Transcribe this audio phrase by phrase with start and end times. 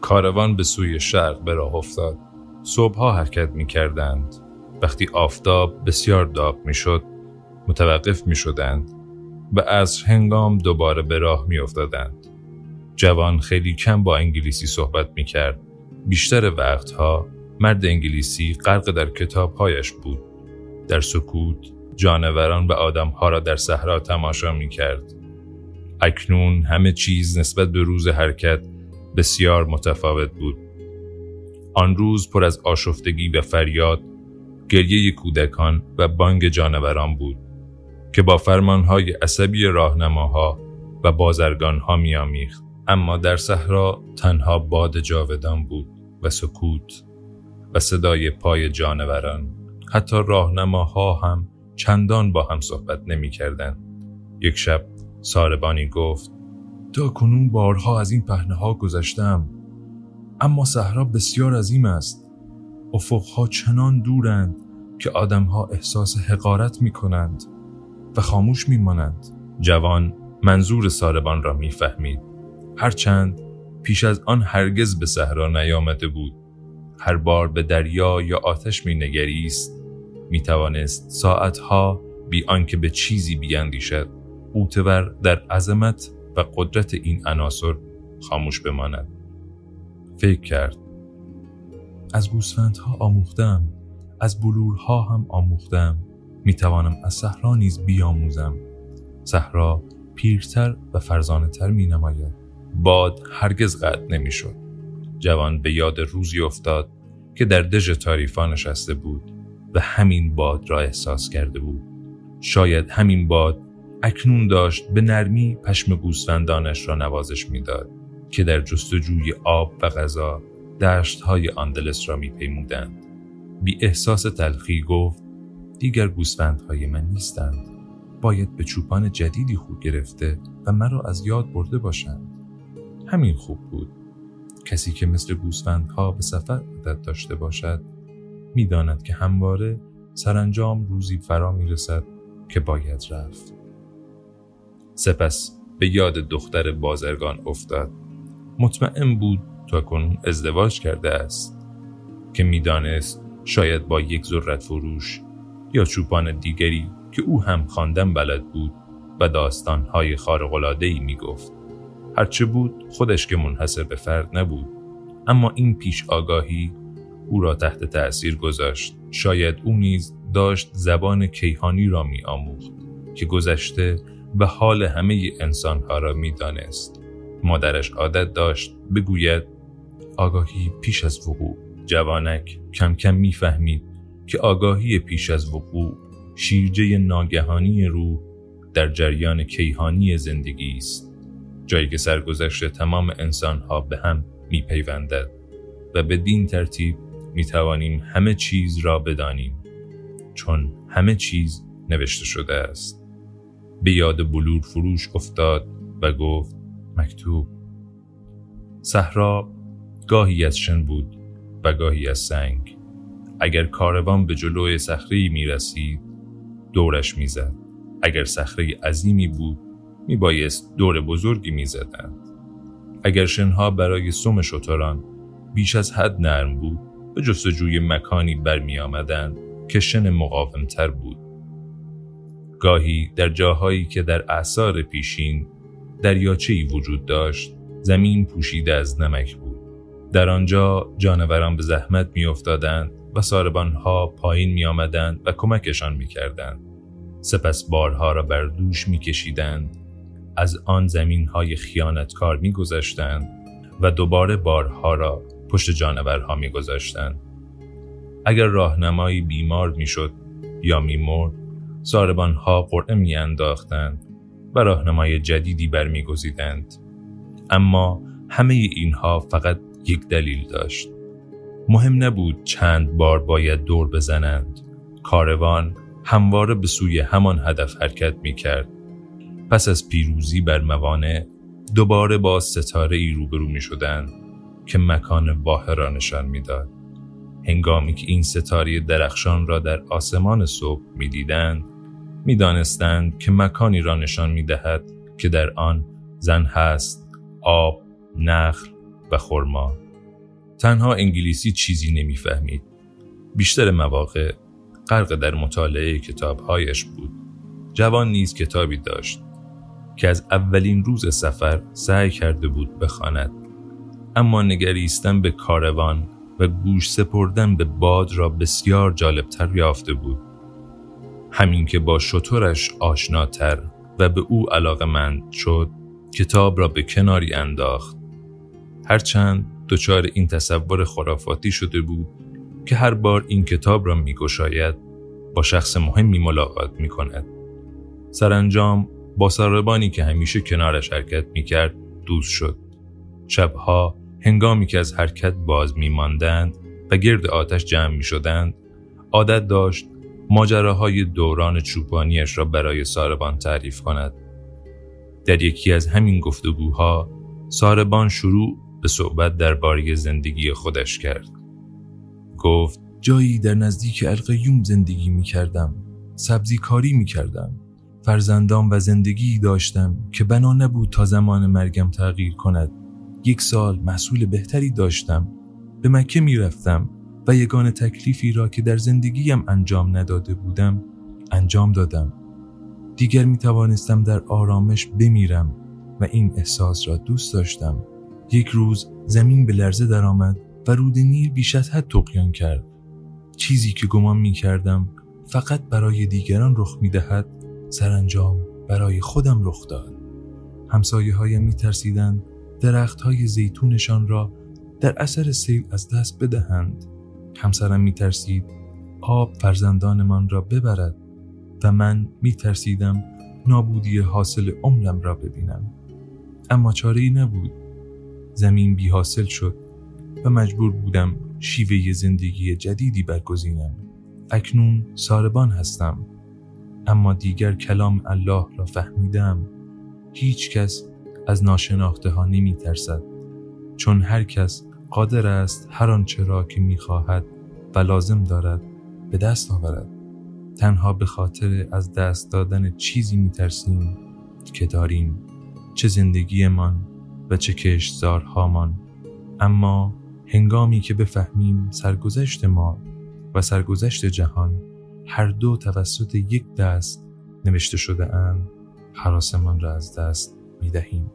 [0.00, 2.18] کاروان به سوی شرق به راه افتاد.
[2.62, 4.34] صبحها حرکت می کردند.
[4.82, 7.02] وقتی آفتاب بسیار داغ می شد،
[7.68, 8.90] متوقف می شدند
[9.52, 12.31] و از هنگام دوباره به راه می افتادند.
[12.96, 15.60] جوان خیلی کم با انگلیسی صحبت می کرد.
[16.06, 17.26] بیشتر وقتها
[17.60, 20.18] مرد انگلیسی غرق در کتابهایش بود.
[20.88, 25.02] در سکوت جانوران و آدمها را در صحرا تماشا می کرد.
[26.00, 28.60] اکنون همه چیز نسبت به روز حرکت
[29.16, 30.56] بسیار متفاوت بود.
[31.74, 34.00] آن روز پر از آشفتگی و فریاد،
[34.68, 37.36] گریه کودکان و بانگ جانوران بود
[38.12, 40.58] که با فرمانهای عصبی راهنماها
[41.04, 42.71] و بازرگانها میامیخت.
[42.88, 45.88] اما در صحرا تنها باد جاودان بود
[46.22, 47.04] و سکوت
[47.74, 49.54] و صدای پای جانوران
[49.92, 53.78] حتی راهنماها هم چندان با هم صحبت نمی کردن.
[54.40, 54.86] یک شب
[55.20, 56.30] ساربانی گفت
[56.92, 59.48] تا کنون بارها از این پهنه ها گذشتم
[60.40, 62.28] اما صحرا بسیار عظیم است
[62.94, 64.56] افقها چنان دورند
[64.98, 67.44] که آدمها احساس حقارت می کنند
[68.16, 69.26] و خاموش می مانند.
[69.60, 72.31] جوان منظور ساربان را می‌فهمید
[72.82, 73.40] هرچند
[73.82, 76.32] پیش از آن هرگز به صحرا نیامده بود.
[77.00, 79.82] هر بار به دریا یا آتش می نگریست
[80.30, 84.08] می توانست ساعتها بی آنکه به چیزی بیاندیشد
[84.52, 87.74] اوتور در عظمت و قدرت این عناصر
[88.28, 89.08] خاموش بماند.
[90.16, 90.76] فکر کرد
[92.14, 93.68] از گوسفندها آموختم
[94.20, 95.98] از بلورها هم آموختم
[96.44, 98.56] می توانم از صحرا نیز بیاموزم.
[99.24, 99.82] صحرا
[100.14, 102.41] پیرتر و فرزانه تر می نماید
[102.74, 104.54] باد هرگز قطع نمی شد
[105.18, 106.90] جوان به یاد روزی افتاد
[107.34, 109.32] که در دژ تاریفا نشسته بود
[109.74, 111.82] و همین باد را احساس کرده بود.
[112.40, 113.60] شاید همین باد
[114.02, 117.90] اکنون داشت به نرمی پشم گوسفندانش را نوازش می‌داد
[118.30, 120.42] که در جستجوی آب و غذا
[121.24, 123.06] های آندلس را میپیمودند.
[123.62, 125.22] بی احساس تلخی گفت
[125.78, 127.66] دیگر گوسفندهای من نیستند.
[128.20, 132.31] باید به چوپان جدیدی خود گرفته و مرا از یاد برده باشند.
[133.12, 133.88] همین خوب بود.
[134.64, 137.82] کسی که مثل گوسفندها به سفر عادت داشته باشد
[138.54, 139.80] می‌داند که همواره
[140.14, 142.04] سرانجام روزی فرا می‌رسد
[142.48, 143.54] که باید رفت.
[144.94, 147.90] سپس به یاد دختر بازرگان افتاد.
[148.58, 149.40] مطمئن بود
[149.70, 151.58] تا کنون ازدواج کرده است
[152.32, 155.22] که می‌دانست شاید با یک ذرت فروش
[155.72, 158.72] یا چوپان دیگری که او هم خواندن بلد بود
[159.20, 161.61] و داستانهای خارق‌العاده‌ای می‌گفت.
[162.16, 164.66] هرچه بود خودش که منحصر به فرد نبود.
[165.26, 166.72] اما این پیش آگاهی
[167.28, 168.96] او را تحت تأثیر گذاشت.
[169.10, 172.72] شاید او نیز داشت زبان کیهانی را می آموخت
[173.14, 173.96] که گذشته
[174.38, 177.00] و حال همه انسانها را می دانست.
[177.42, 179.42] مادرش عادت داشت بگوید
[180.16, 181.56] آگاهی پیش از وقوع.
[181.86, 183.82] جوانک کم کم می‌فهمید
[184.26, 185.96] که آگاهی پیش از وقوع
[186.36, 188.18] شیرجه ناگهانی روح
[188.74, 191.11] در جریان کیهانی زندگی است.
[191.66, 195.30] جایی که سرگذشت تمام انسانها به هم میپیوندد
[195.94, 196.96] و بدین ترتیب
[197.34, 199.56] می توانیم همه چیز را بدانیم
[200.34, 203.02] چون همه چیز نوشته شده است.
[203.82, 205.68] به یاد بلور فروش افتاد
[206.02, 206.56] و گفت
[206.96, 207.48] مکتوب.
[208.82, 209.52] صحرا
[210.08, 211.18] گاهی از شن بود
[211.64, 212.76] و گاهی از سنگ.
[213.40, 216.00] اگر کاروان به جلوی صخره می رسید
[216.72, 217.54] دورش می‌زد.
[218.02, 219.58] اگر صخره عظیمی بود
[220.08, 222.14] می بایست دور بزرگی می زدند.
[223.04, 225.04] اگر شنها برای سم شتران
[225.54, 226.78] بیش از حد نرم بود
[227.14, 229.36] به جستجوی مکانی برمی آمدند
[229.68, 231.16] که شن مقاومتر بود
[232.60, 235.46] گاهی در جاهایی که در اعثار پیشین
[236.02, 239.56] دریاچه‌ای وجود داشت زمین پوشیده از نمک بود
[240.12, 246.60] در آنجا جانوران به زحمت میافتادند و ساربانها پایین می آمدند و کمکشان می کردند.
[247.20, 249.76] سپس بارها را بر دوش می کشیدند.
[250.36, 253.28] از آن زمین های خیانتکار می گذاشتند
[253.80, 257.20] و دوباره بارها را پشت جانورها می گذاشتند.
[258.26, 260.12] اگر راهنمایی بیمار می شد
[260.62, 261.32] یا می مرد
[262.36, 264.04] ها قرعه میانداختند
[264.54, 266.74] و راهنمای جدیدی برمیگزیدند
[267.50, 270.88] اما همه اینها فقط یک دلیل داشت
[271.68, 274.60] مهم نبود چند بار باید دور بزنند
[275.02, 278.68] کاروان همواره به سوی همان هدف حرکت می کرد.
[279.52, 281.26] پس از پیروزی بر موانع
[281.74, 284.12] دوباره با ستاره ای روبرو می شدند
[284.66, 286.68] که مکان واحه را نشان می‌داد.
[287.46, 291.64] هنگامی که این ستاره درخشان را در آسمان صبح می‌دیدند
[292.24, 295.84] می‌دانستند که مکانی را نشان می‌دهد که در آن
[296.18, 297.08] زن هست
[297.42, 297.82] آب
[298.18, 298.68] نخل
[299.10, 299.76] و خرما.
[300.58, 302.62] تنها انگلیسی چیزی نمی‌فهمید
[303.36, 304.32] بیشتر مواقع
[304.88, 307.10] غرق در مطالعه کتابهایش بود.
[307.72, 309.22] جوان نیز کتابی داشت.
[309.96, 313.30] که از اولین روز سفر سعی کرده بود بخواند.
[314.16, 316.08] اما نگریستن به کاروان
[316.38, 320.18] و گوش سپردن به باد را بسیار جالبتر یافته بود.
[321.30, 323.62] همین که با شطورش آشناتر
[323.98, 324.46] و به او
[324.86, 325.70] مند شد
[326.14, 327.96] کتاب را به کناری انداخت.
[328.86, 332.06] هرچند دچار این تصور خرافاتی شده بود
[332.66, 334.74] که هر بار این کتاب را میگشاید
[335.34, 337.26] با شخص مهمی ملاقات می کند.
[338.10, 341.74] سرانجام با سربانی که همیشه کنارش حرکت می کرد
[342.06, 342.58] دوست شد.
[343.26, 346.58] شبها هنگامی که از حرکت باز می ماندند
[346.90, 348.54] و گرد آتش جمع می شدند
[349.12, 349.86] عادت داشت
[350.30, 354.12] ماجراهای دوران چوپانیش را برای ساربان تعریف کند.
[355.26, 357.10] در یکی از همین گفتگوها
[357.48, 361.28] ساربان شروع به صحبت درباره زندگی خودش کرد.
[362.38, 365.74] گفت جایی در نزدیک القیوم زندگی می کردم.
[366.16, 367.61] سبزی کاری می کردم.
[368.02, 372.70] فرزندان و زندگی داشتم که بنا نبود تا زمان مرگم تغییر کند.
[373.24, 375.28] یک سال محصول بهتری داشتم.
[375.82, 376.90] به مکه می رفتم
[377.26, 380.84] و یگان تکلیفی را که در زندگیم انجام نداده بودم
[381.32, 382.12] انجام دادم.
[382.96, 385.56] دیگر می توانستم در آرامش بمیرم
[386.00, 387.78] و این احساس را دوست داشتم.
[388.32, 390.36] یک روز زمین به لرزه درآمد
[390.68, 392.64] و رود نیل بیش از حد تقیان کرد.
[393.36, 394.88] چیزی که گمان می کردم
[395.26, 397.41] فقط برای دیگران رخ می دهد
[397.72, 398.38] سرانجام
[398.68, 399.94] برای خودم رخ داد.
[400.68, 402.22] همسایه هایم می ترسیدند
[402.60, 404.32] درخت های زیتونشان را
[404.80, 406.84] در اثر سیل از دست بدهند.
[407.36, 408.44] همسرم می ترسید
[409.00, 410.96] آب فرزندانمان را ببرد
[411.64, 413.04] و من می ترسیدم
[413.46, 415.70] نابودی حاصل عمرم را ببینم.
[416.50, 417.52] اما چاره ای نبود.
[418.34, 419.56] زمین بی حاصل شد
[420.24, 423.74] و مجبور بودم شیوه زندگی جدیدی برگزینم
[424.30, 426.06] اکنون ساربان هستم
[426.86, 429.46] اما دیگر کلام الله را فهمیدم
[430.12, 430.88] هیچ کس
[431.26, 433.02] از ناشناخته ها نمی ترسد
[433.76, 437.24] چون هر کس قادر است هر آنچه را که می خواهد
[437.74, 438.60] و لازم دارد
[439.10, 439.88] به دست آورد.
[440.56, 443.96] تنها به خاطر از دست دادن چیزی می ترسیم
[444.52, 445.18] که داریم
[445.74, 446.86] چه زندگیمان
[447.30, 448.74] و چه کشتزارهامان.
[449.40, 449.94] اما
[450.26, 452.78] هنگامی که بفهمیم سرگذشت ما
[453.34, 454.54] و سرگذشت جهان
[455.14, 457.06] هر دو توسط یک دست
[457.44, 458.48] نوشته شده اند
[458.94, 461.10] حراسمان را از دست می دهیم.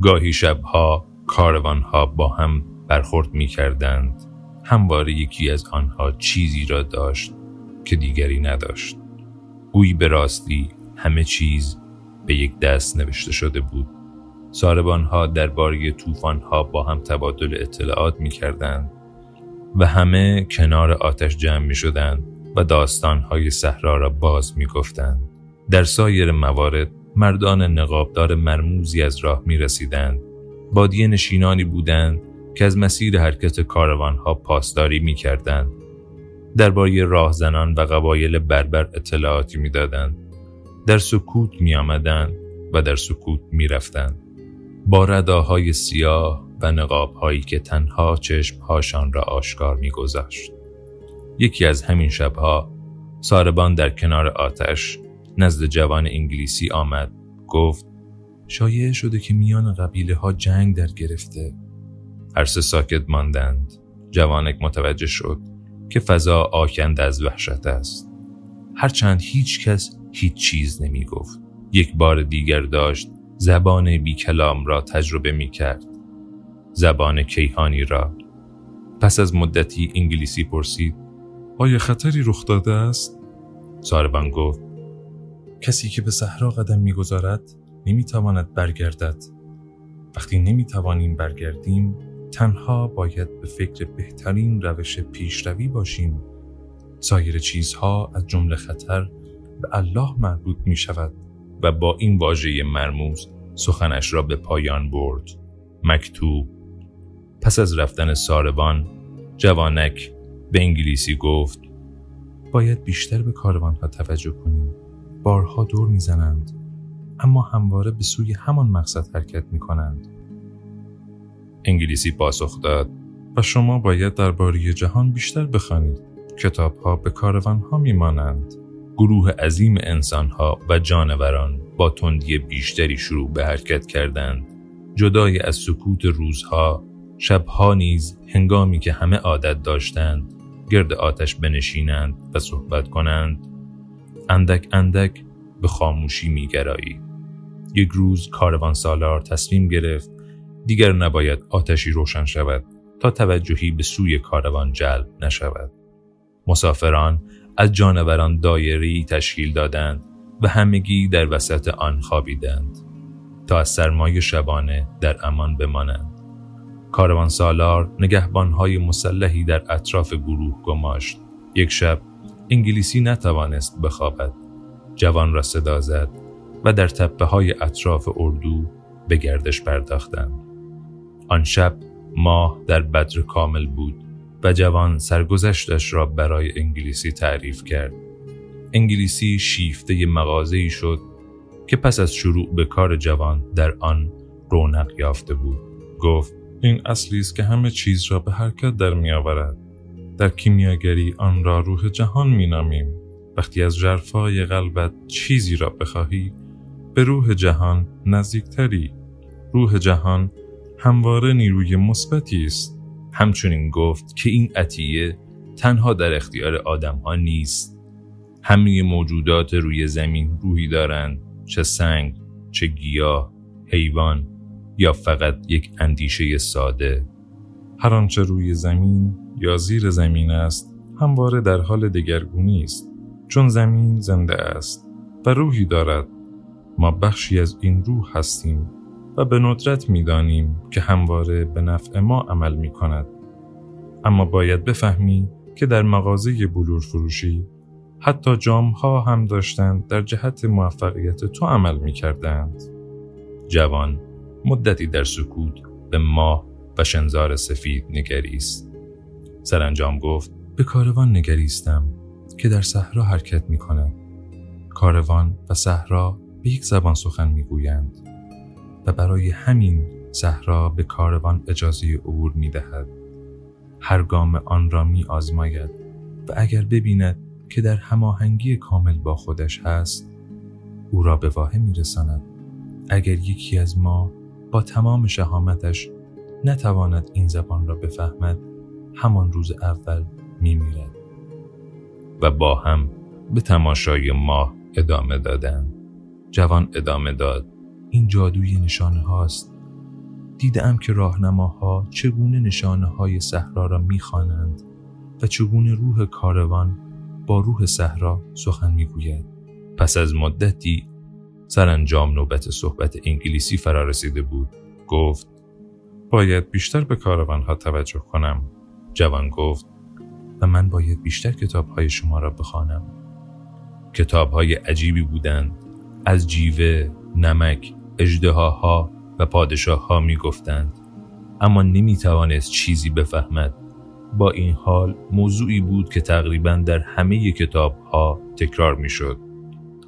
[0.00, 4.22] گاهی شبها کاروانها با هم برخورد می کردند.
[4.64, 7.34] همواره یکی از آنها چیزی را داشت
[7.84, 8.96] که دیگری نداشت.
[9.72, 11.78] گویی به راستی همه چیز
[12.26, 13.86] به یک دست نوشته شده بود.
[14.50, 15.94] ساربانها درباره
[16.50, 18.90] ها با هم تبادل اطلاعات می کردند
[19.76, 22.86] و همه کنار آتش جمع می شدند و
[23.30, 25.22] های صحرا را باز می گفتند.
[25.70, 30.20] در سایر موارد مردان نقابدار مرموزی از راه می رسیدند.
[30.72, 32.20] بادی نشینانی بودند
[32.54, 35.72] که از مسیر حرکت ها پاسداری می کردند.
[36.56, 40.16] درباره راهزنان و قبایل بربر اطلاعاتی می دادند.
[40.86, 42.32] در سکوت می آمدند
[42.72, 44.18] و در سکوت می رفتند.
[44.86, 50.52] با رداهای سیاه و نقابهایی که تنها چشمهاشان را آشکار میگذاشت.
[51.42, 52.72] یکی از همین شبها
[53.20, 54.98] ساربان در کنار آتش
[55.38, 57.12] نزد جوان انگلیسی آمد
[57.48, 57.86] گفت
[58.48, 61.54] شایعه شده که میان قبیله ها جنگ در گرفته
[62.36, 63.72] هر سه ساکت ماندند
[64.10, 65.40] جوانک متوجه شد
[65.90, 68.10] که فضا آکند از وحشت است
[68.76, 71.40] هرچند هیچ کس هیچ چیز نمی گفت
[71.72, 75.84] یک بار دیگر داشت زبان بی کلام را تجربه می کرد.
[76.72, 78.16] زبان کیهانی را.
[79.00, 81.01] پس از مدتی انگلیسی پرسید
[81.58, 83.20] آیا خطری رخ داده است؟
[83.80, 84.60] ساربان گفت
[85.60, 87.42] کسی که به صحرا قدم می‌گذارد
[87.86, 89.24] نمی‌تواند برگردد.
[90.16, 91.96] وقتی نمی‌توانیم برگردیم
[92.32, 96.22] تنها باید به فکر بهترین روش پیشروی باشیم.
[97.00, 99.10] سایر چیزها از جمله خطر
[99.60, 101.14] به الله مربوط می شود
[101.62, 105.28] و با این واژه مرموز سخنش را به پایان برد.
[105.84, 106.48] مکتوب
[107.40, 108.86] پس از رفتن ساربان
[109.36, 110.11] جوانک
[110.52, 111.60] به انگلیسی گفت
[112.52, 114.70] باید بیشتر به کاروان ها توجه کنیم.
[115.22, 116.50] بارها دور می‌زنند
[117.20, 120.06] اما همواره به سوی همان مقصد حرکت می کنند
[121.64, 122.90] انگلیسی پاسخ داد
[123.36, 126.00] و شما باید درباره جهان بیشتر بخوانید.
[126.38, 128.54] کتاب ها به کاروان ها میمانند.
[128.96, 134.46] گروه عظیم انسان ها و جانوران با تندی بیشتری شروع به حرکت کردند.
[134.94, 136.84] جدای از سکوت روزها
[137.18, 140.41] شبها نیز هنگامی که همه عادت داشتند
[140.72, 143.46] گرد آتش بنشینند و صحبت کنند.
[144.28, 145.24] اندک اندک
[145.62, 147.00] به خاموشی میگرایی.
[147.74, 150.10] یک روز کاروان سالار تصمیم گرفت
[150.66, 152.64] دیگر نباید آتشی روشن شود
[153.00, 155.70] تا توجهی به سوی کاروان جلب نشود.
[156.46, 157.22] مسافران
[157.56, 160.04] از جانوران دایری تشکیل دادند
[160.42, 162.78] و همگی در وسط آن خوابیدند
[163.46, 166.11] تا از سرمای شبانه در امان بمانند.
[166.92, 171.20] کاروان سالار نگهبانهای مسلحی در اطراف گروه گماشت.
[171.54, 172.00] یک شب
[172.50, 174.32] انگلیسی نتوانست بخوابد.
[174.94, 176.08] جوان را صدا زد
[176.64, 178.66] و در تپه های اطراف اردو
[179.08, 180.32] به گردش پرداختند.
[181.28, 181.76] آن شب
[182.16, 183.94] ماه در بدر کامل بود
[184.44, 187.92] و جوان سرگذشتش را برای انگلیسی تعریف کرد.
[188.72, 190.98] انگلیسی شیفته مغازه‌ای شد
[191.66, 194.12] که پس از شروع به کار جوان در آن
[194.50, 195.58] رونق یافته بود.
[195.98, 199.56] گفت این اصلی است که همه چیز را به حرکت در می آورد.
[200.18, 202.86] در کیمیاگری آن را روح جهان می نامیم.
[203.36, 206.32] وقتی از جرفای قلبت چیزی را بخواهی
[206.94, 208.92] به روح جهان نزدیکتری.
[209.52, 210.30] روح جهان
[210.78, 212.78] همواره نیروی مثبتی است.
[213.12, 215.18] همچنین گفت که این عطیه
[215.56, 217.78] تنها در اختیار آدم ها نیست.
[218.42, 222.14] همه موجودات روی زمین روحی دارند چه سنگ،
[222.50, 223.32] چه گیاه،
[223.66, 224.31] حیوان
[224.78, 227.04] یا فقط یک اندیشه ساده
[227.78, 232.88] هر آنچه روی زمین یا زیر زمین است همواره در حال دگرگونی است
[233.28, 234.88] چون زمین زنده است
[235.26, 236.06] و روحی دارد
[236.78, 238.70] ما بخشی از این روح هستیم
[239.16, 243.06] و به ندرت می‌دانیم که همواره به نفع ما عمل می کند.
[244.04, 247.46] اما باید بفهمی که در مغازه بلور فروشی
[247.98, 252.62] حتی جام ها هم داشتند در جهت موفقیت تو عمل می کردند.
[253.48, 254.00] جوان
[254.44, 255.54] مدتی در سکوت
[255.90, 256.46] به ماه
[256.78, 258.72] و شنزار سفید نگریست.
[259.42, 261.88] سرانجام گفت به کاروان نگریستم
[262.38, 263.92] که در صحرا حرکت می کند.
[264.70, 267.96] کاروان و صحرا به یک زبان سخن می گویند
[268.86, 272.86] و برای همین صحرا به کاروان اجازه عبور می دهد.
[273.80, 275.70] هر گام آن را می آزماید
[276.28, 277.16] و اگر ببیند
[277.48, 280.10] که در هماهنگی کامل با خودش هست
[280.90, 282.22] او را به واحه می رساند.
[282.88, 284.12] اگر یکی از ما
[284.52, 285.90] با تمام شهامتش
[286.44, 288.38] نتواند این زبان را بفهمد
[288.94, 290.04] همان روز اول
[290.40, 290.96] میمیرد
[292.22, 292.90] و با هم
[293.34, 295.74] به تماشای ماه ادامه دادند.
[296.30, 297.46] جوان ادامه داد
[297.90, 299.52] این جادوی نشانه هاست.
[300.38, 304.62] دیدم که راهنماها چگونه نشانه های صحرا را می‌خوانند
[305.22, 306.78] و چگونه روح کاروان
[307.26, 309.26] با روح صحرا سخن می‌گوید.
[309.76, 310.86] پس از مدتی
[311.52, 314.48] سرانجام نوبت صحبت انگلیسی فرا رسیده بود.
[314.86, 315.28] گفت
[316.10, 318.42] باید بیشتر به کاروانها توجه کنم.
[318.94, 319.66] جوان گفت
[320.40, 322.82] و من باید بیشتر کتاب های شما را بخوانم.
[323.92, 325.52] کتاب های عجیبی بودند.
[326.06, 330.78] از جیوه، نمک، اجدهاها و پادشاه ها می گفتند
[331.40, 333.54] اما نمی توانست چیزی بفهمد.
[334.18, 339.18] با این حال موضوعی بود که تقریبا در همه کتاب ها تکرار می شد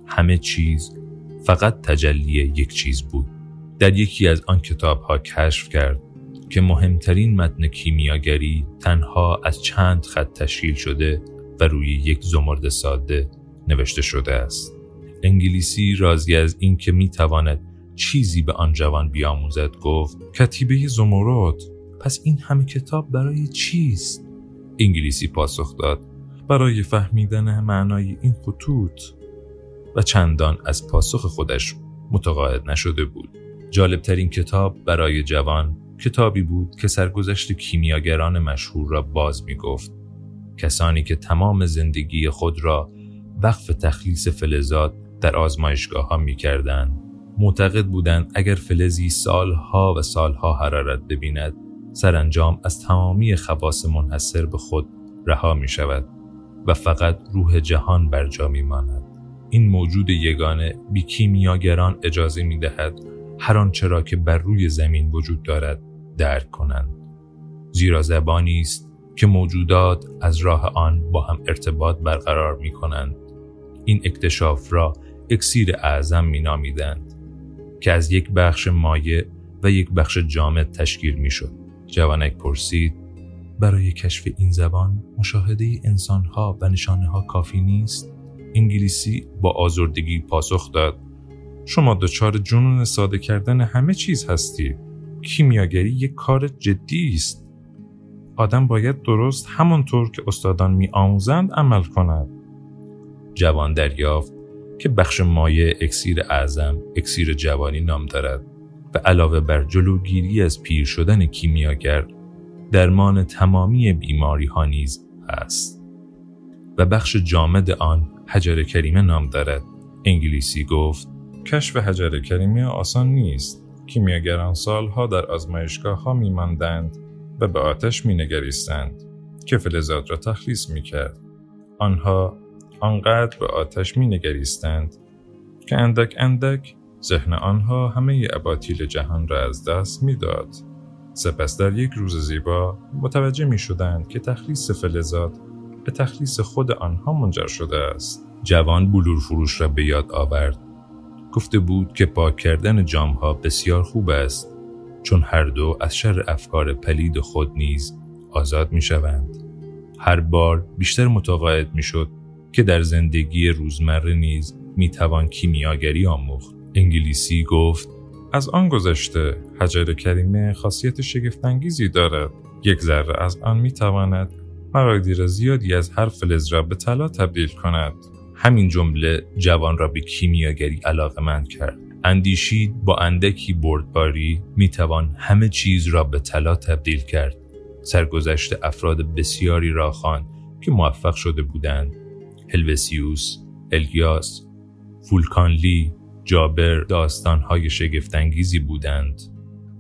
[0.06, 1.03] همه چیز
[1.46, 3.26] فقط تجلی یک چیز بود.
[3.78, 6.00] در یکی از آن کتاب ها کشف کرد
[6.50, 11.22] که مهمترین متن کیمیاگری تنها از چند خط تشکیل شده
[11.60, 13.30] و روی یک زمرد ساده
[13.68, 14.72] نوشته شده است.
[15.22, 17.60] انگلیسی راضی از اینکه می‌تواند
[17.94, 21.62] چیزی به آن جوان بیاموزد گفت کتیبه زمرد
[22.00, 24.26] پس این همه کتاب برای چیست؟
[24.78, 26.00] انگلیسی پاسخ داد
[26.48, 29.00] برای فهمیدن معنای این خطوط.
[29.96, 31.74] و چندان از پاسخ خودش
[32.10, 33.38] متقاعد نشده بود.
[33.70, 39.92] جالبترین کتاب برای جوان کتابی بود که سرگذشت کیمیاگران مشهور را باز می گفت.
[40.58, 42.90] کسانی که تمام زندگی خود را
[43.42, 47.04] وقف تخلیص فلزات در آزمایشگاه ها می کردن.
[47.38, 51.54] معتقد بودند اگر فلزی سالها و سالها حرارت ببیند
[51.92, 54.88] سرانجام از تمامی خواص منحصر به خود
[55.26, 56.08] رها می شود
[56.66, 59.03] و فقط روح جهان بر جا می ماند.
[59.54, 63.00] این موجود یگانه بی کیمیاگران اجازه می دهد
[63.38, 65.82] هر آنچه را که بر روی زمین وجود دارد
[66.18, 66.88] درک کنند.
[67.73, 73.16] زیرا زبانی است که موجودات از راه آن با هم ارتباط برقرار می کنند
[73.84, 74.92] این اکتشاف را
[75.30, 77.14] اکسیر اعظم می نامیدند
[77.80, 79.25] که از یک بخش مایع
[79.62, 81.52] و یک بخش جامد تشکیل می شد
[81.87, 82.94] جوانک پرسید
[83.61, 88.14] برای کشف این زبان مشاهده انسانها و نشانه ها کافی نیست؟
[88.54, 90.99] انگلیسی با آزردگی پاسخ داد.
[91.64, 94.75] شما دچار جنون ساده کردن همه چیز هستی.
[95.23, 97.46] کیمیاگری یک کار جدی است.
[98.37, 102.28] آدم باید درست همانطور که استادان می آموزند عمل کند.
[103.34, 104.32] جوان دریافت
[104.78, 108.46] که بخش مایه اکسیر اعظم اکسیر جوانی نام دارد
[108.94, 112.06] و علاوه بر جلوگیری از پیر شدن کیمیاگر
[112.73, 115.82] درمان تمامی بیماری ها نیز است
[116.78, 119.62] و بخش جامد آن حجر کریمه نام دارد.
[120.04, 121.09] انگلیسی گفت
[121.47, 123.64] کشف حجر کریمه آسان نیست.
[123.87, 126.97] کیمیاگران سالها در آزمایشگاه ها میماندند
[127.40, 129.02] و به آتش مینگریستند.
[129.47, 131.19] که فلزات را تخلیص می‌کرد.
[131.78, 132.37] آنها
[132.81, 134.97] آنقدر به آتش مینگریستند
[135.66, 140.49] که اندک اندک ذهن آنها همه اباطیل جهان را از دست می‌داد.
[141.12, 145.38] سپس در یک روز زیبا متوجه می شدند که تخلیص فلزات
[145.85, 148.26] به تخلیص خود آنها منجر شده است.
[148.43, 150.59] جوان بلور فروش را به یاد آورد.
[151.33, 154.57] گفته بود که پاک کردن جامها بسیار خوب است
[155.03, 157.99] چون هر دو از شر افکار پلید خود نیز
[158.31, 159.37] آزاد می شوند.
[159.99, 162.09] هر بار بیشتر متقاعد می شد
[162.53, 166.55] که در زندگی روزمره نیز می توان کیمیاگری آموخت.
[166.75, 167.88] انگلیسی گفت
[168.33, 172.31] از آن گذشته حجر کریمه خاصیت شگفتانگیزی دارد
[172.64, 174.33] یک ذره از آن می تواند
[174.75, 177.93] مقادیر زیادی از هر فلز را به طلا تبدیل کند.
[178.35, 181.78] همین جمله جوان را به کیمیاگری علاقه مند کرد.
[182.04, 187.37] اندیشید با اندکی بردباری می توان همه چیز را به طلا تبدیل کرد.
[187.83, 190.26] سرگذشت افراد بسیاری را خوان
[190.61, 191.97] که موفق شده بودند.
[192.49, 193.38] هلوسیوس
[193.73, 194.47] الیاس
[195.11, 195.93] فولکانلی
[196.25, 199.21] جابر داستانهای شگفتانگیزی بودند.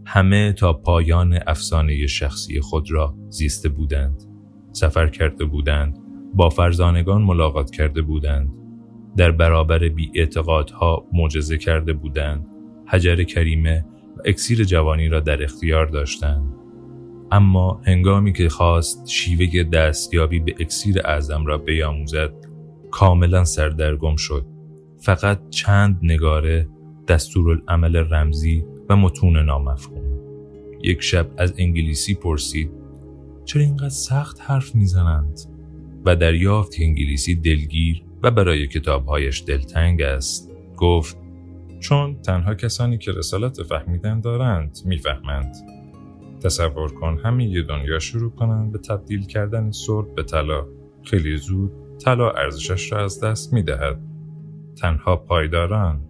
[0.06, 4.33] همه تا پایان افسانه شخصی خود را زیسته بودند.
[4.74, 5.98] سفر کرده بودند
[6.34, 8.56] با فرزانگان ملاقات کرده بودند.
[9.16, 12.46] در برابر بی اعتقادها معجزه کرده بودند.
[12.86, 13.84] حجر کریمه
[14.16, 16.54] و اکسیر جوانی را در اختیار داشتند.
[17.30, 22.32] اما هنگامی که خواست شیوه دستیابی به اکسیر اعظم را بیاموزد
[22.90, 24.46] کاملا سردرگم شد.
[24.98, 26.68] فقط چند نگاره
[27.08, 30.04] دستورالعمل رمزی و متون نامفهوم.
[30.82, 32.83] یک شب از انگلیسی پرسید
[33.44, 35.40] چرا اینقدر سخت حرف می‌زنند؟
[36.04, 40.50] و دریافت که انگلیسی دلگیر و برای کتابهایش دلتنگ است.
[40.76, 41.16] گفت
[41.80, 45.54] چون تنها کسانی که رسالت فهمیدن دارند می‌فهمند.
[46.42, 50.66] تصور کن همه یه دنیا شروع کنند به تبدیل کردن سرب به طلا.
[51.02, 51.72] خیلی زود
[52.04, 54.00] طلا ارزشش را از دست می‌دهد.
[54.76, 56.00] تنها پایداران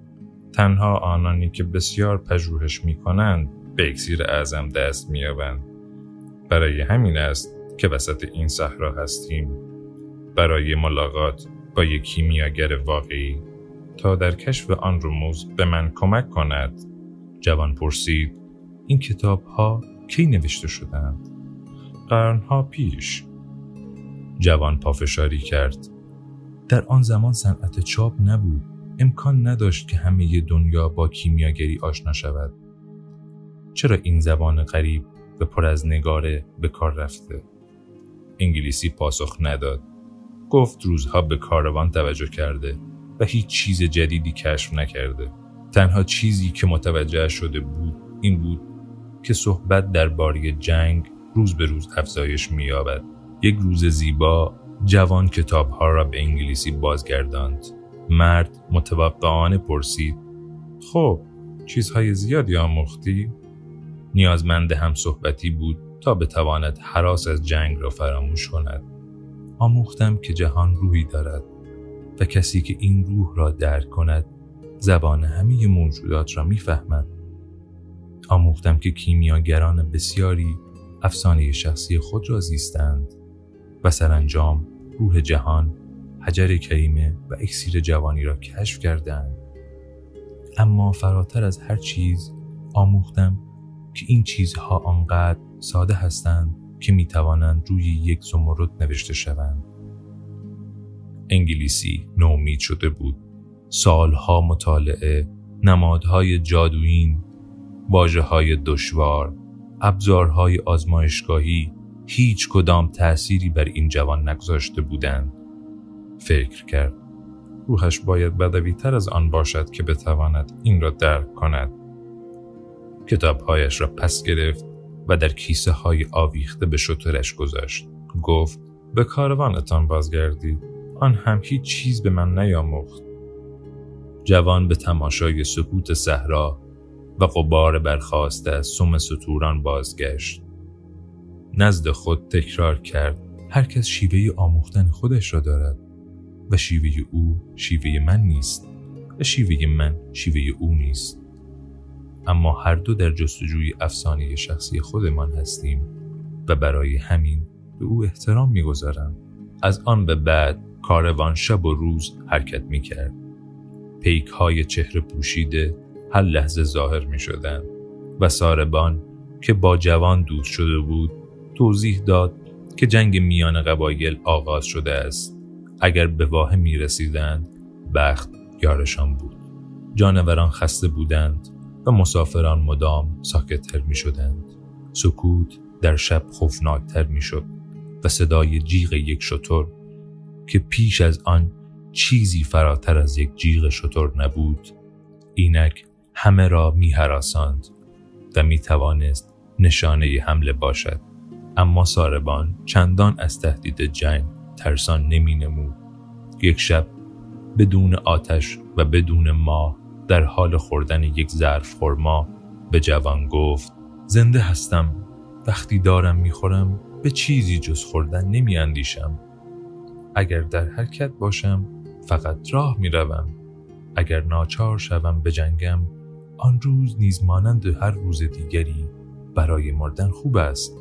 [0.52, 5.24] تنها آنانی که بسیار پژوهش می کنند به اکسیر اعظم دست می
[6.50, 9.48] برای همین است که وسط این صحرا هستیم.
[10.36, 13.38] برای ملاقات با یک کیمیاگر واقعی
[13.96, 16.80] تا در کشف آن رموز به من کمک کند.
[17.40, 18.32] جوان پرسید
[18.86, 21.28] این کتاب ها کی نوشته شدند
[22.08, 23.24] قرنها پیش.
[24.38, 25.88] جوان پافشاری کرد.
[26.68, 28.62] در آن زمان صنعت چاپ نبود.
[28.98, 32.52] امکان نداشت که همه دنیا با کیمیاگری آشنا شود.
[33.74, 35.04] چرا این زبان غریب
[35.40, 37.42] و پر از نگاره به کار رفته.
[38.40, 39.80] انگلیسی پاسخ نداد.
[40.50, 42.78] گفت روزها به کاروان توجه کرده
[43.20, 45.30] و هیچ چیز جدیدی کشف نکرده.
[45.72, 48.60] تنها چیزی که متوجه شده بود این بود
[49.22, 53.04] که صحبت درباره جنگ روز به روز افزایش می‌یابد.
[53.42, 57.66] یک روز زیبا جوان کتابها را به انگلیسی بازگرداند.
[58.10, 60.16] مرد متوقعانه پرسید
[60.92, 61.20] خب
[61.66, 63.30] چیزهای زیادی آموختی؟
[64.14, 68.82] نیازمند هم صحبتی بود تا بتواند حراس از جنگ را فراموش کند.
[69.58, 71.42] آموختم که جهان روحی دارد
[72.20, 74.24] و کسی که این روح را درک کند
[74.78, 77.06] زبان همه موجودات را می‌فهمد.
[78.28, 80.56] آموختم که کیمیاگران بسیاری
[81.02, 83.14] افسانه شخصی خود را زیستند
[83.84, 84.66] و سرانجام
[84.98, 85.74] روح جهان
[86.20, 89.36] حجر کریمه و اکسیر جوانی را کشف کردند.
[90.58, 92.32] اما فراتر از هر چیز
[92.74, 93.38] آموختم
[93.94, 99.64] که این چیزها آنقدر ساده هستند که می توانند روی یک زمرد نوشته شوند
[101.30, 103.16] انگلیسی نومید شده بود
[103.68, 105.28] سالها مطالعه
[105.62, 107.24] نمادهای جادویین
[107.88, 109.36] باجه های دشوار
[109.80, 111.72] ابزارهای آزمایشگاهی
[112.06, 115.32] هیچ کدام تأثیری بر این جوان نگذاشته بودند.
[116.18, 116.94] فکر کرد.
[117.66, 121.83] روحش باید بدوی تر از آن باشد که بتواند این را درک کند.
[123.06, 124.64] کتابهایش را پس گرفت
[125.08, 127.88] و در کیسه های آویخته به شترش گذاشت.
[128.22, 128.60] گفت
[128.94, 130.58] به کاروانتان بازگردید.
[131.00, 133.02] آن هم هیچ چیز به من نیاموخت.
[134.24, 136.60] جوان به تماشای سکوت صحرا
[137.20, 140.42] و قبار برخواسته از سم ستوران بازگشت.
[141.54, 143.18] نزد خود تکرار کرد
[143.50, 145.78] هر کس شیوه آموختن خودش را دارد
[146.50, 148.68] و شیوه او شیوه من نیست.
[149.20, 151.23] و شیوه من شیوه او نیست.
[152.26, 155.82] اما هر دو در جستجوی افسانه شخصی خودمان هستیم
[156.48, 157.42] و برای همین
[157.78, 159.16] به او احترام می‌گذارم.
[159.62, 163.12] از آن به بعد کاروان شب و روز حرکت می کرد.
[164.00, 165.76] پیک های چهره پوشیده
[166.12, 167.62] هر لحظه ظاهر می شدن
[168.20, 169.02] و ساربان
[169.40, 171.10] که با جوان دوست شده بود
[171.54, 172.34] توضیح داد
[172.76, 175.38] که جنگ میان قبایل آغاز شده است.
[175.80, 177.48] اگر به واه می رسیدند
[177.94, 178.30] بخت
[178.62, 179.36] یارشان بود.
[179.94, 181.48] جانوران خسته بودند.
[181.86, 184.44] و مسافران مدام ساکتتر می شدند
[184.92, 187.44] سکوت در شب خوفناکتر می شد
[188.04, 189.66] و صدای جیغ یک شطور
[190.46, 191.52] که پیش از آن
[191.92, 194.68] چیزی فراتر از یک جیغ شطور نبود
[195.34, 197.66] اینک همه را می حراساند
[198.36, 201.00] و می توانست نشانه حمله باشد.
[201.56, 204.24] اما ساربان چندان از تهدید جنگ
[204.56, 205.74] ترسان نمی نمود
[206.42, 206.86] یک شب
[207.58, 209.76] بدون آتش و بدون ماه
[210.08, 212.28] در حال خوردن یک ظرف خورما
[212.70, 213.72] به جوان گفت
[214.06, 214.96] زنده هستم
[215.46, 219.18] وقتی دارم می‌خورم به چیزی جز خوردن نمی اندیشم.
[220.14, 221.64] اگر در حرکت باشم
[222.08, 223.34] فقط راه می روم.
[223.96, 225.80] اگر ناچار شوم به جنگم
[226.36, 228.88] آن روز نیز مانند هر روز دیگری
[229.34, 230.76] برای مردن خوب است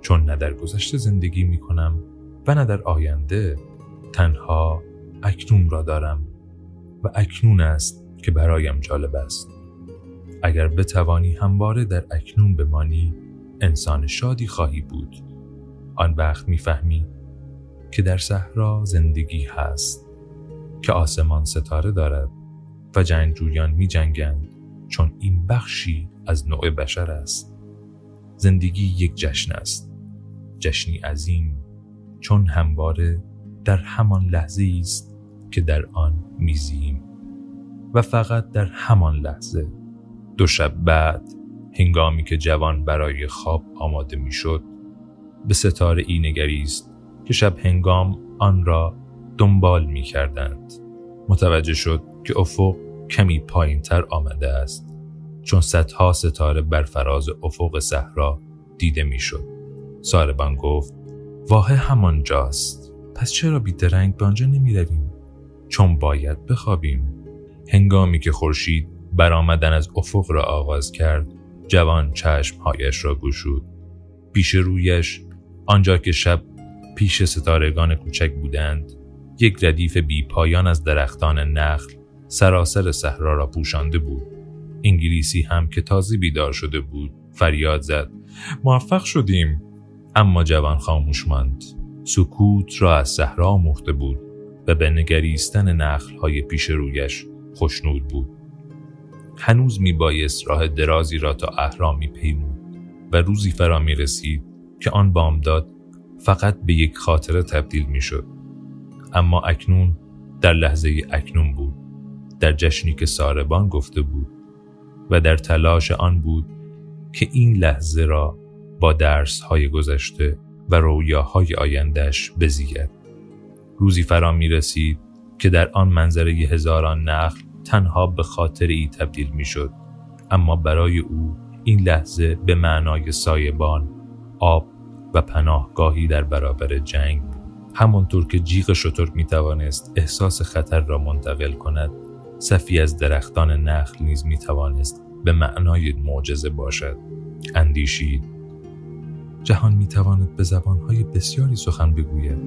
[0.00, 1.98] چون نه در گذشته زندگی می کنم
[2.46, 3.56] و نه در آینده
[4.12, 4.82] تنها
[5.22, 6.26] اکنون را دارم
[7.04, 9.50] و اکنون است که برایم جالب است.
[10.42, 13.14] اگر بتوانی همواره در اکنون بمانی
[13.60, 15.16] انسان شادی خواهی بود.
[15.94, 17.06] آن وقت می‌فهمی
[17.90, 20.06] که در صحرا زندگی هست
[20.82, 22.28] که آسمان ستاره دارد
[22.96, 24.48] و جنگجویان می جنگند
[24.88, 27.54] چون این بخشی از نوع بشر است.
[28.36, 29.92] زندگی یک جشن است
[30.58, 31.58] جشنی عظیم
[32.20, 33.22] چون همواره
[33.64, 35.16] در همان لحظه است
[35.50, 37.11] که در آن میزیم.
[37.94, 39.66] و فقط در همان لحظه
[40.36, 41.22] دو شب بعد
[41.78, 44.62] هنگامی که جوان برای خواب آماده می‌شد
[45.48, 46.90] به ستاره ای نگریست
[47.24, 48.96] که شب هنگام آن را
[49.38, 50.72] دنبال می کردند.
[51.28, 52.76] متوجه شد که افق
[53.10, 54.94] کمی پایین تر آمده است
[55.42, 58.40] چون صدها ستاره بر فراز افق صحرا
[58.78, 59.44] دیده می‌شد.
[60.00, 60.94] ساربان گفت
[61.48, 65.12] واه همانجاست پس چرا بیدرنگ به آنجا نمی رویم؟
[65.68, 67.21] چون باید بخوابیم
[67.68, 71.26] هنگامی که خورشید برآمدن از افق را آغاز کرد
[71.68, 73.62] جوان چشمهایش را گشود.
[74.32, 75.20] پیش رویش
[75.66, 76.42] آنجا که شب
[76.96, 78.92] پیش ستارگان کوچک بودند
[79.40, 81.92] یک ردیف بی پایان از درختان نخل
[82.28, 84.22] سراسر صحرا را پوشانده بود.
[84.84, 88.10] انگلیسی هم که تازه بیدار شده بود فریاد زد.
[88.64, 89.62] موفق شدیم.
[90.16, 91.64] اما جوان خاموش ماند.
[92.04, 94.18] سکوت را از صحرا مخته بود
[94.66, 98.28] و به نگریستن نخل های پیش رویش خوشنود بود
[99.38, 102.58] هنوز می بایست راه درازی را تا اهرام پیمود
[103.12, 104.42] و روزی فرا می رسید
[104.80, 105.68] که آن بامداد
[106.18, 108.24] فقط به یک خاطره تبدیل می شد.
[109.12, 109.96] اما اکنون
[110.40, 111.74] در لحظه اکنون بود
[112.40, 114.26] در جشنی که ساربان گفته بود
[115.10, 116.46] و در تلاش آن بود
[117.12, 118.38] که این لحظه را
[118.80, 120.38] با درس های گذشته
[120.70, 122.90] و رویاهای آیندهش بزید.
[123.78, 124.98] روزی فرا می رسید
[125.42, 129.70] که در آن منظره هزاران نخل تنها به خاطر ای تبدیل می شد.
[130.30, 133.88] اما برای او این لحظه به معنای سایبان،
[134.38, 134.68] آب
[135.14, 137.42] و پناهگاهی در برابر جنگ بود.
[137.74, 141.90] همانطور که جیغ شطور می توانست احساس خطر را منتقل کند،
[142.38, 146.96] صفی از درختان نخل نیز می توانست به معنای معجزه باشد.
[147.54, 148.24] اندیشید
[149.42, 152.38] جهان می تواند به زبانهای بسیاری سخن بگوید